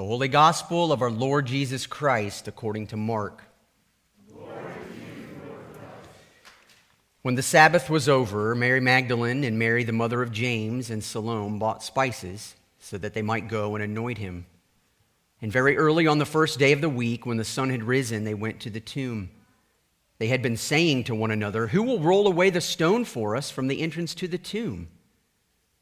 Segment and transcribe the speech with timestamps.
[0.00, 3.42] The Holy Gospel of our Lord Jesus Christ according to Mark.
[7.20, 11.58] When the Sabbath was over, Mary Magdalene and Mary, the mother of James, and Salome
[11.58, 14.46] bought spices so that they might go and anoint him.
[15.42, 18.24] And very early on the first day of the week, when the sun had risen,
[18.24, 19.28] they went to the tomb.
[20.16, 23.50] They had been saying to one another, Who will roll away the stone for us
[23.50, 24.88] from the entrance to the tomb?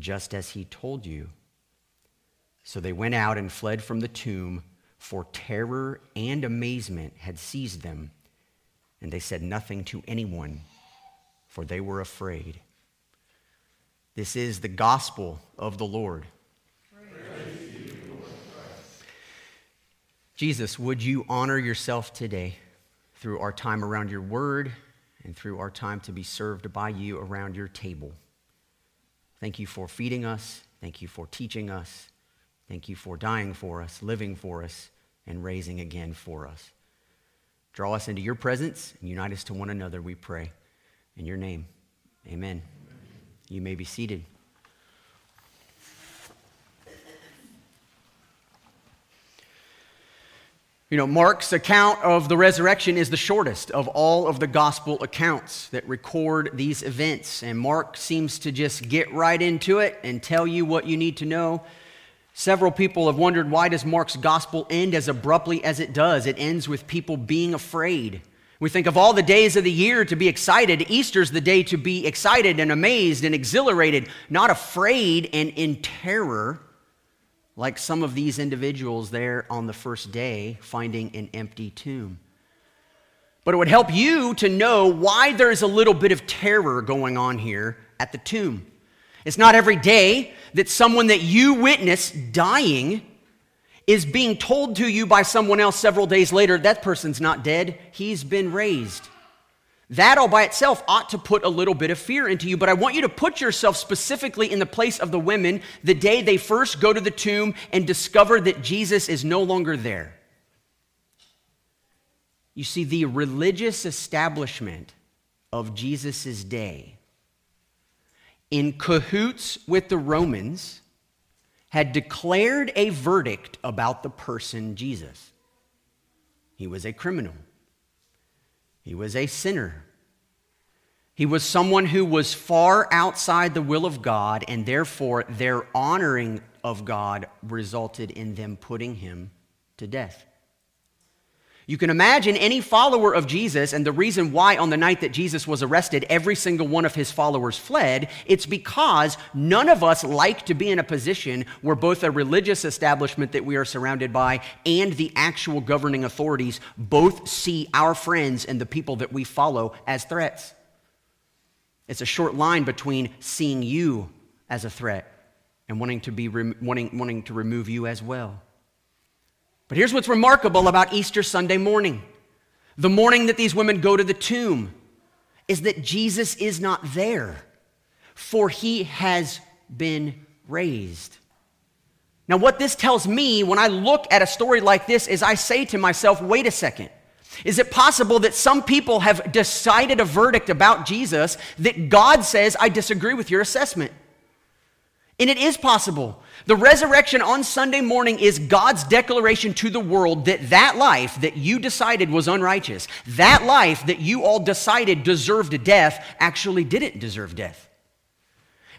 [0.00, 1.28] just as he told you.
[2.64, 4.62] So they went out and fled from the tomb,
[4.98, 8.10] for terror and amazement had seized them.
[9.00, 10.60] And they said nothing to anyone
[11.48, 12.60] for they were afraid.
[14.14, 16.24] This is the gospel of the Lord.
[20.36, 22.54] Jesus, would you honor yourself today
[23.16, 24.70] through our time around your word
[25.24, 28.12] and through our time to be served by you around your table?
[29.40, 30.62] Thank you for feeding us.
[30.80, 32.08] Thank you for teaching us.
[32.68, 34.90] Thank you for dying for us, living for us,
[35.26, 36.70] and raising again for us.
[37.72, 40.50] Draw us into your presence and unite us to one another, we pray.
[41.16, 41.66] In your name,
[42.26, 42.62] amen.
[43.48, 44.24] You may be seated.
[50.90, 54.96] You know, Mark's account of the resurrection is the shortest of all of the gospel
[55.02, 57.42] accounts that record these events.
[57.42, 61.18] And Mark seems to just get right into it and tell you what you need
[61.18, 61.62] to know.
[62.32, 66.24] Several people have wondered why does Mark's gospel end as abruptly as it does?
[66.24, 68.22] It ends with people being afraid.
[68.58, 70.90] We think of all the days of the year to be excited.
[70.90, 76.62] Easter's the day to be excited and amazed and exhilarated, not afraid and in terror,
[77.58, 82.20] like some of these individuals there on the first day finding an empty tomb.
[83.44, 87.18] But it would help you to know why there's a little bit of terror going
[87.18, 88.64] on here at the tomb.
[89.24, 93.02] It's not every day that someone that you witness dying
[93.88, 97.76] is being told to you by someone else several days later, that person's not dead,
[97.90, 99.08] he's been raised.
[99.90, 102.68] That all by itself ought to put a little bit of fear into you, but
[102.68, 106.20] I want you to put yourself specifically in the place of the women the day
[106.20, 110.14] they first go to the tomb and discover that Jesus is no longer there.
[112.54, 114.92] You see, the religious establishment
[115.52, 116.96] of Jesus' day,
[118.50, 120.82] in cahoots with the Romans,
[121.70, 125.30] had declared a verdict about the person Jesus.
[126.56, 127.34] He was a criminal,
[128.88, 129.84] he was a sinner.
[131.12, 136.40] He was someone who was far outside the will of God, and therefore their honoring
[136.64, 139.30] of God resulted in them putting him
[139.76, 140.24] to death.
[141.68, 145.12] You can imagine any follower of Jesus, and the reason why on the night that
[145.12, 148.08] Jesus was arrested, every single one of his followers fled.
[148.24, 152.64] It's because none of us like to be in a position where both a religious
[152.64, 158.46] establishment that we are surrounded by and the actual governing authorities both see our friends
[158.46, 160.54] and the people that we follow as threats.
[161.86, 164.08] It's a short line between seeing you
[164.48, 165.06] as a threat
[165.68, 168.40] and wanting to, be, wanting, wanting to remove you as well.
[169.68, 172.02] But here's what's remarkable about Easter Sunday morning
[172.76, 174.72] the morning that these women go to the tomb
[175.48, 177.36] is that Jesus is not there,
[178.14, 179.40] for he has
[179.74, 180.14] been
[180.46, 181.16] raised.
[182.28, 185.34] Now, what this tells me when I look at a story like this is I
[185.34, 186.90] say to myself, wait a second.
[187.44, 192.56] Is it possible that some people have decided a verdict about Jesus that God says,
[192.60, 193.92] I disagree with your assessment?
[195.18, 196.22] And it is possible.
[196.46, 201.36] The resurrection on Sunday morning is God's declaration to the world that that life that
[201.36, 207.34] you decided was unrighteous, that life that you all decided deserved death, actually didn't deserve
[207.34, 207.68] death.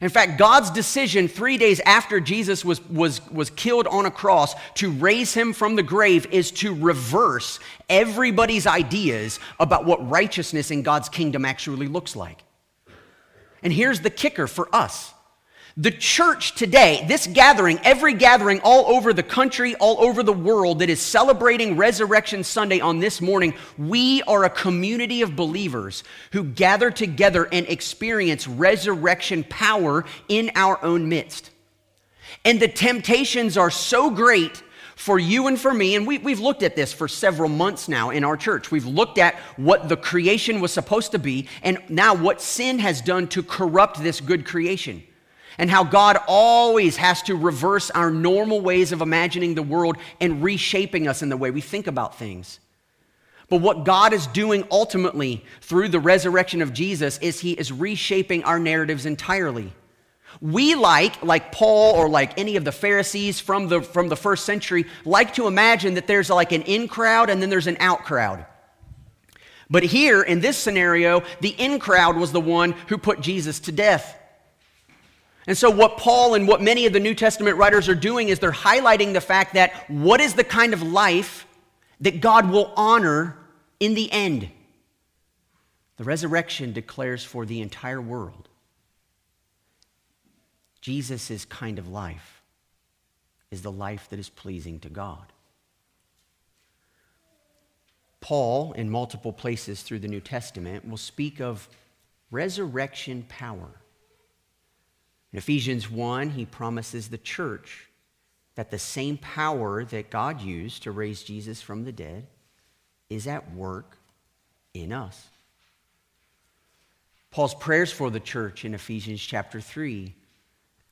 [0.02, 4.56] In fact, God's decision three days after Jesus was, was, was killed on a cross
[4.76, 7.60] to raise him from the grave is to reverse
[7.90, 12.44] everybody's ideas about what righteousness in God's kingdom actually looks like.
[13.62, 15.14] And here's the kicker for us
[15.80, 20.80] the church today, this gathering, every gathering all over the country, all over the world
[20.80, 26.04] that is celebrating Resurrection Sunday on this morning, we are a community of believers
[26.34, 31.50] who gather together and experience resurrection power in our own midst.
[32.44, 34.62] And the temptations are so great
[34.98, 38.10] for you and for me, and we, we've looked at this for several months now
[38.10, 38.70] in our church.
[38.70, 43.00] We've looked at what the creation was supposed to be, and now what sin has
[43.00, 45.04] done to corrupt this good creation.
[45.60, 50.42] And how God always has to reverse our normal ways of imagining the world and
[50.42, 52.60] reshaping us in the way we think about things.
[53.50, 58.44] But what God is doing ultimately through the resurrection of Jesus is He is reshaping
[58.46, 59.74] our narratives entirely.
[60.40, 64.46] We like, like Paul or like any of the Pharisees from the, from the first
[64.46, 68.06] century, like to imagine that there's like an in crowd and then there's an out
[68.06, 68.46] crowd.
[69.70, 73.72] But here, in this scenario, the in crowd was the one who put Jesus to
[73.72, 74.16] death.
[75.50, 78.38] And so, what Paul and what many of the New Testament writers are doing is
[78.38, 81.48] they're highlighting the fact that what is the kind of life
[82.02, 83.36] that God will honor
[83.80, 84.52] in the end?
[85.98, 88.48] The resurrection declares for the entire world
[90.82, 92.44] Jesus' kind of life
[93.50, 95.34] is the life that is pleasing to God.
[98.22, 101.68] Paul, in multiple places through the New Testament, will speak of
[102.30, 103.72] resurrection power.
[105.32, 107.88] In Ephesians 1, he promises the church
[108.56, 112.28] that the same power that God used to raise Jesus from the dead
[113.10, 113.98] is at work
[114.74, 115.28] in us.
[117.32, 120.14] Paul's prayers for the church in Ephesians chapter 3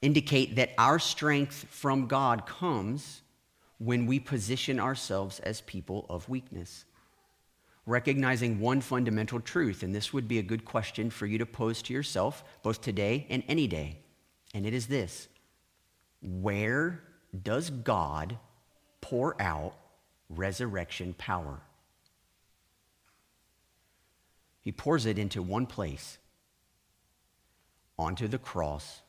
[0.02, 3.22] indicate that our strength from God comes
[3.80, 6.86] when we position ourselves as people of weakness.
[7.86, 11.82] Recognizing one fundamental truth, and this would be a good question for you to pose
[11.84, 13.98] to yourself both today and any day,
[14.58, 15.28] and it is this
[16.20, 17.00] Where
[17.44, 18.40] does God
[19.02, 19.76] pour out
[20.30, 21.62] resurrection power?
[24.62, 26.18] He pours it into one place
[28.00, 29.02] onto the cross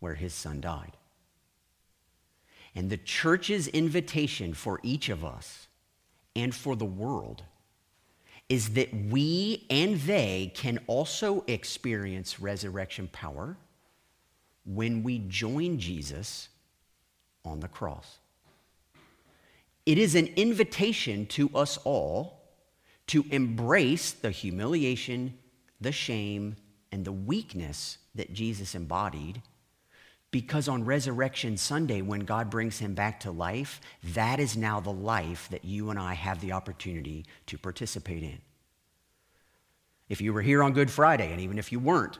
[0.00, 0.96] where his son died.
[2.74, 5.68] And the church's invitation for each of us
[6.34, 7.42] and for the world
[8.48, 13.58] is that we and they can also experience resurrection power
[14.66, 16.48] when we join Jesus
[17.44, 18.18] on the cross.
[19.86, 22.42] It is an invitation to us all
[23.06, 25.38] to embrace the humiliation,
[25.80, 26.56] the shame,
[26.90, 29.42] and the weakness that Jesus embodied
[30.36, 34.92] because on Resurrection Sunday, when God brings him back to life, that is now the
[34.92, 38.38] life that you and I have the opportunity to participate in.
[40.10, 42.18] If you were here on Good Friday, and even if you weren't,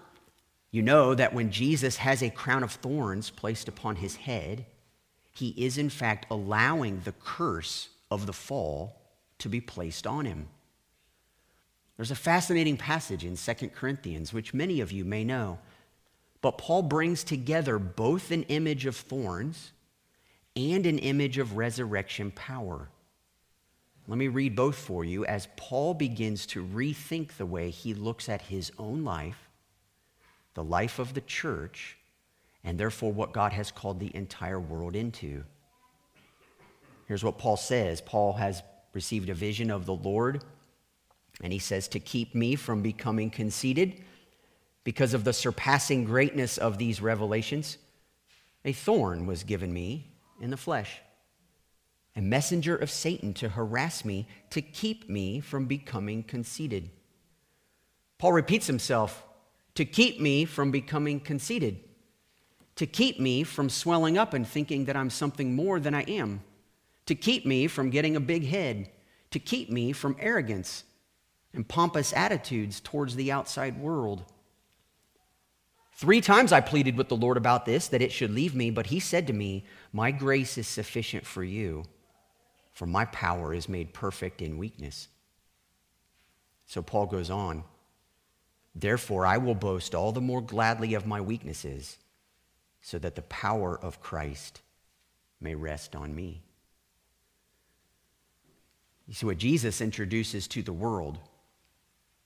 [0.76, 4.66] you know that when Jesus has a crown of thorns placed upon his head,
[5.32, 9.00] he is in fact allowing the curse of the fall
[9.38, 10.48] to be placed on him.
[11.96, 15.58] There's a fascinating passage in 2 Corinthians, which many of you may know.
[16.42, 19.72] But Paul brings together both an image of thorns
[20.56, 22.90] and an image of resurrection power.
[24.06, 28.28] Let me read both for you as Paul begins to rethink the way he looks
[28.28, 29.48] at his own life,
[30.56, 31.98] the life of the church,
[32.64, 35.44] and therefore what God has called the entire world into.
[37.06, 38.62] Here's what Paul says Paul has
[38.94, 40.42] received a vision of the Lord,
[41.42, 44.02] and he says, To keep me from becoming conceited,
[44.82, 47.76] because of the surpassing greatness of these revelations,
[48.64, 50.10] a thorn was given me
[50.40, 51.00] in the flesh,
[52.16, 56.88] a messenger of Satan to harass me, to keep me from becoming conceited.
[58.16, 59.22] Paul repeats himself
[59.76, 61.78] to keep me from becoming conceited,
[62.74, 66.42] to keep me from swelling up and thinking that I'm something more than I am,
[67.04, 68.90] to keep me from getting a big head,
[69.30, 70.84] to keep me from arrogance
[71.52, 74.24] and pompous attitudes towards the outside world.
[75.92, 78.86] Three times I pleaded with the Lord about this, that it should leave me, but
[78.86, 81.84] he said to me, My grace is sufficient for you,
[82.72, 85.08] for my power is made perfect in weakness.
[86.66, 87.64] So Paul goes on,
[88.78, 91.96] Therefore I will boast all the more gladly of my weaknesses,
[92.82, 94.60] so that the power of Christ
[95.40, 96.42] may rest on me.
[99.08, 101.18] You see, what Jesus introduces to the world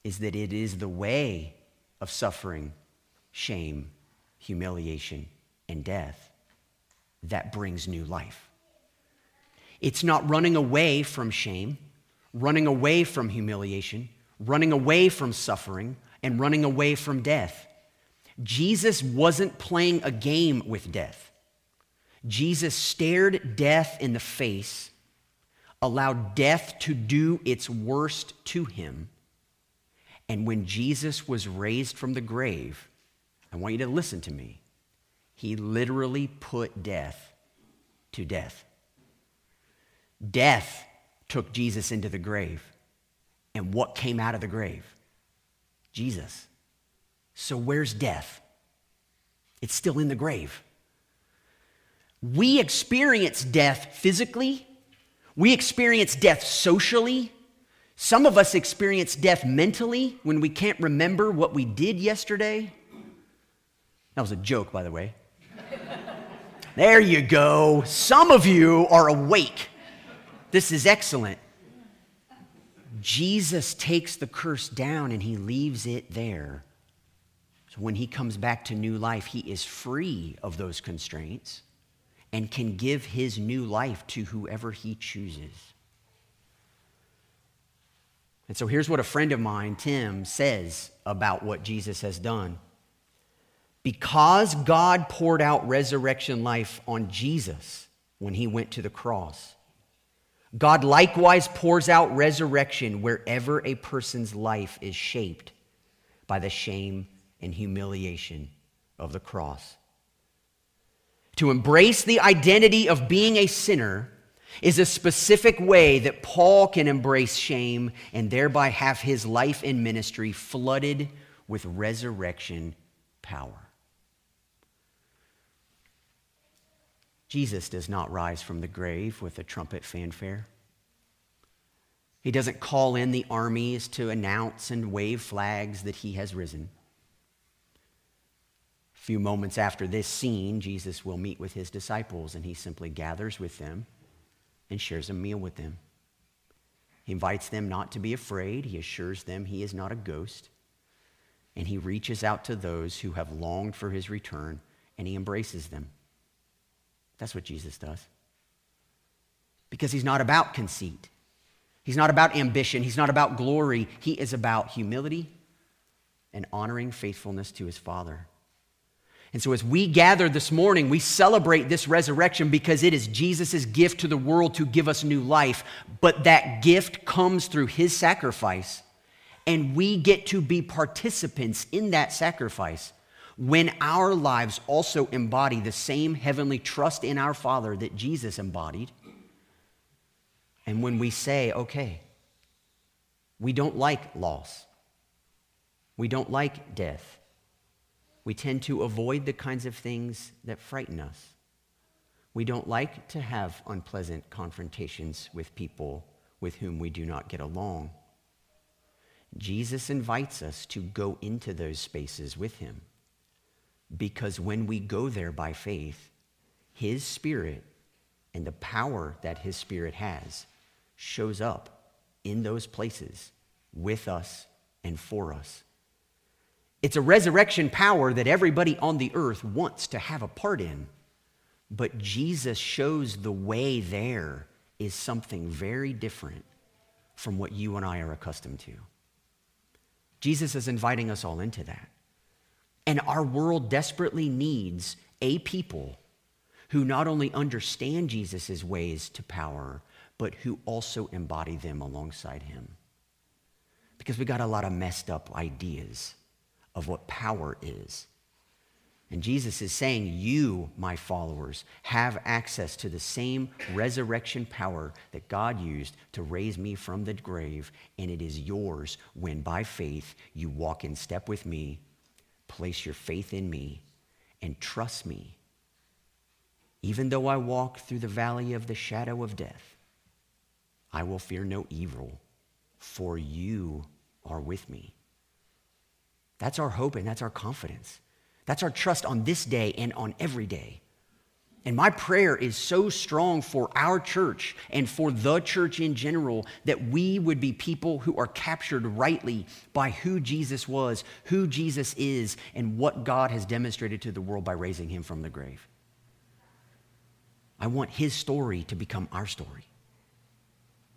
[0.03, 1.55] is that it is the way
[2.01, 2.73] of suffering
[3.31, 3.91] shame,
[4.39, 5.29] humiliation,
[5.69, 6.31] and death
[7.23, 8.49] that brings new life.
[9.81, 11.79] It's not running away from shame,
[12.35, 14.09] running away from humiliation,
[14.41, 17.67] running away from suffering, and running away from death.
[18.43, 21.31] Jesus wasn't playing a game with death.
[22.27, 24.91] Jesus stared death in the face,
[25.81, 29.09] allowed death to do its worst to him.
[30.29, 32.89] And when Jesus was raised from the grave,
[33.53, 34.61] I want you to listen to me.
[35.35, 37.33] He literally put death
[38.13, 38.65] to death.
[40.31, 40.85] Death
[41.29, 42.63] took Jesus into the grave.
[43.55, 44.85] And what came out of the grave?
[45.93, 46.47] Jesus.
[47.35, 48.41] So where's death?
[49.61, 50.63] It's still in the grave.
[52.23, 54.67] We experience death physically,
[55.37, 57.33] we experience death socially.
[57.97, 62.73] Some of us experience death mentally when we can't remember what we did yesterday.
[64.15, 65.15] That was a joke, by the way.
[66.77, 67.83] there you go.
[67.85, 69.69] Some of you are awake.
[70.51, 71.39] This is excellent.
[73.01, 76.65] Jesus takes the curse down and he leaves it there.
[77.69, 81.63] So when he comes back to new life, he is free of those constraints
[82.33, 85.53] and can give his new life to whoever he chooses.
[88.49, 92.59] And so here's what a friend of mine, Tim, says about what Jesus has done.
[93.85, 97.87] Because God poured out resurrection life on Jesus
[98.19, 99.55] when he went to the cross,
[100.57, 105.53] God likewise pours out resurrection wherever a person's life is shaped
[106.27, 107.07] by the shame
[107.41, 108.51] and humiliation
[108.99, 109.77] of the cross.
[111.37, 114.11] To embrace the identity of being a sinner
[114.61, 119.85] is a specific way that Paul can embrace shame and thereby have his life and
[119.85, 121.09] ministry flooded
[121.47, 122.75] with resurrection
[123.23, 123.70] power.
[127.31, 130.49] Jesus does not rise from the grave with a trumpet fanfare.
[132.23, 136.69] He doesn't call in the armies to announce and wave flags that he has risen.
[138.97, 142.91] A few moments after this scene, Jesus will meet with his disciples and he simply
[142.91, 143.87] gathers with them
[144.69, 145.79] and shares a meal with them.
[147.05, 148.65] He invites them not to be afraid.
[148.65, 150.49] He assures them he is not a ghost.
[151.55, 154.61] And he reaches out to those who have longed for his return
[154.99, 155.91] and he embraces them.
[157.21, 158.05] That's what Jesus does.
[159.69, 161.09] Because he's not about conceit,
[161.85, 163.87] he's not about ambition, he's not about glory.
[164.01, 165.31] He is about humility
[166.33, 168.27] and honoring faithfulness to his Father.
[169.33, 173.65] And so, as we gather this morning, we celebrate this resurrection because it is Jesus'
[173.65, 175.63] gift to the world to give us new life.
[176.01, 178.83] But that gift comes through his sacrifice,
[179.47, 182.93] and we get to be participants in that sacrifice
[183.37, 188.91] when our lives also embody the same heavenly trust in our Father that Jesus embodied,
[190.67, 192.01] and when we say, okay,
[193.39, 194.67] we don't like loss,
[195.97, 197.19] we don't like death,
[198.25, 201.27] we tend to avoid the kinds of things that frighten us.
[202.33, 206.07] We don't like to have unpleasant confrontations with people
[206.41, 207.91] with whom we do not get along.
[209.37, 212.83] Jesus invites us to go into those spaces with him.
[213.97, 216.11] Because when we go there by faith,
[216.73, 217.65] His Spirit
[218.33, 220.47] and the power that His Spirit has
[220.97, 221.93] shows up
[222.25, 223.33] in those places
[223.73, 224.47] with us
[224.85, 225.63] and for us.
[226.83, 230.87] It's a resurrection power that everybody on the earth wants to have a part in.
[231.71, 234.47] But Jesus shows the way there
[234.79, 236.45] is something very different
[237.15, 238.73] from what you and I are accustomed to.
[240.21, 241.89] Jesus is inviting us all into that.
[242.87, 245.97] And our world desperately needs a people
[246.71, 249.83] who not only understand Jesus' ways to power,
[250.19, 252.69] but who also embody them alongside him.
[253.99, 256.15] Because we got a lot of messed up ideas
[256.75, 258.07] of what power is.
[259.11, 265.29] And Jesus is saying, You, my followers, have access to the same resurrection power that
[265.29, 270.15] God used to raise me from the grave, and it is yours when by faith
[270.33, 271.81] you walk in step with me
[272.51, 273.81] Place your faith in me
[274.43, 275.37] and trust me.
[276.83, 279.77] Even though I walk through the valley of the shadow of death,
[280.93, 282.21] I will fear no evil,
[282.77, 283.85] for you
[284.25, 284.95] are with me.
[286.41, 288.01] That's our hope and that's our confidence.
[288.47, 290.81] That's our trust on this day and on every day.
[291.65, 296.47] And my prayer is so strong for our church and for the church in general
[296.65, 301.95] that we would be people who are captured rightly by who Jesus was, who Jesus
[301.99, 305.67] is, and what God has demonstrated to the world by raising him from the grave.
[307.59, 309.67] I want his story to become our story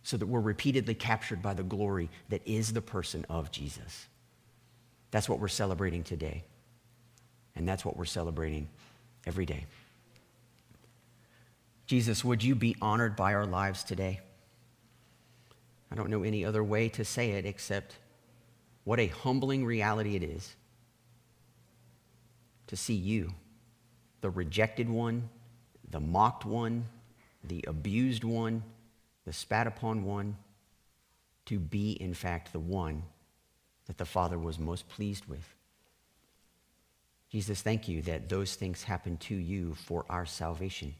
[0.03, 4.07] so that we're repeatedly captured by the glory that is the person of Jesus.
[5.11, 6.45] That's what we're celebrating today.
[7.55, 8.69] And that's what we're celebrating
[9.27, 9.65] every day.
[11.85, 14.21] Jesus, would you be honored by our lives today?
[15.91, 17.97] I don't know any other way to say it except
[18.83, 20.55] what a humbling reality it is
[22.67, 23.33] to see you,
[24.21, 25.29] the rejected one,
[25.91, 26.85] the mocked one,
[27.43, 28.63] the abused one,
[29.25, 30.35] the spat upon one,
[31.45, 33.03] to be, in fact, the one
[33.85, 35.53] that the Father was most pleased with.
[37.29, 40.95] Jesus, thank you that those things happen to you for our salvation,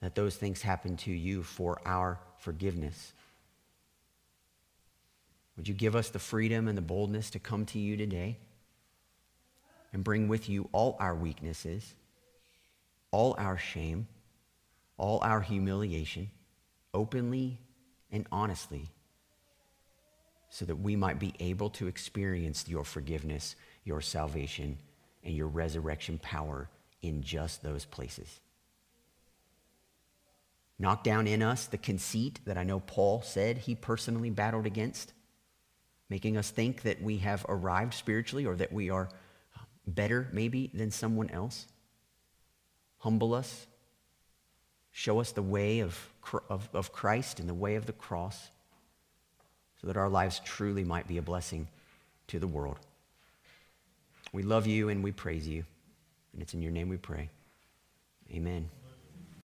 [0.00, 3.12] that those things happen to you for our forgiveness.
[5.56, 8.38] Would you give us the freedom and the boldness to come to you today
[9.92, 11.94] and bring with you all our weaknesses,
[13.10, 14.06] all our shame,
[14.96, 16.30] all our humiliation,
[16.94, 17.58] openly
[18.10, 18.88] and honestly,
[20.48, 23.54] so that we might be able to experience your forgiveness,
[23.84, 24.78] your salvation,
[25.22, 26.68] and your resurrection power
[27.02, 28.40] in just those places.
[30.80, 35.12] Knock down in us the conceit that I know Paul said he personally battled against,
[36.08, 39.10] making us think that we have arrived spiritually or that we are
[39.58, 41.66] um, better, maybe, than someone else.
[42.96, 43.66] Humble us.
[44.90, 45.98] Show us the way of,
[46.48, 48.48] of, of Christ and the way of the cross
[49.82, 51.68] so that our lives truly might be a blessing
[52.28, 52.78] to the world.
[54.32, 55.64] We love you and we praise you.
[56.32, 57.28] And it's in your name we pray.
[58.32, 58.70] Amen.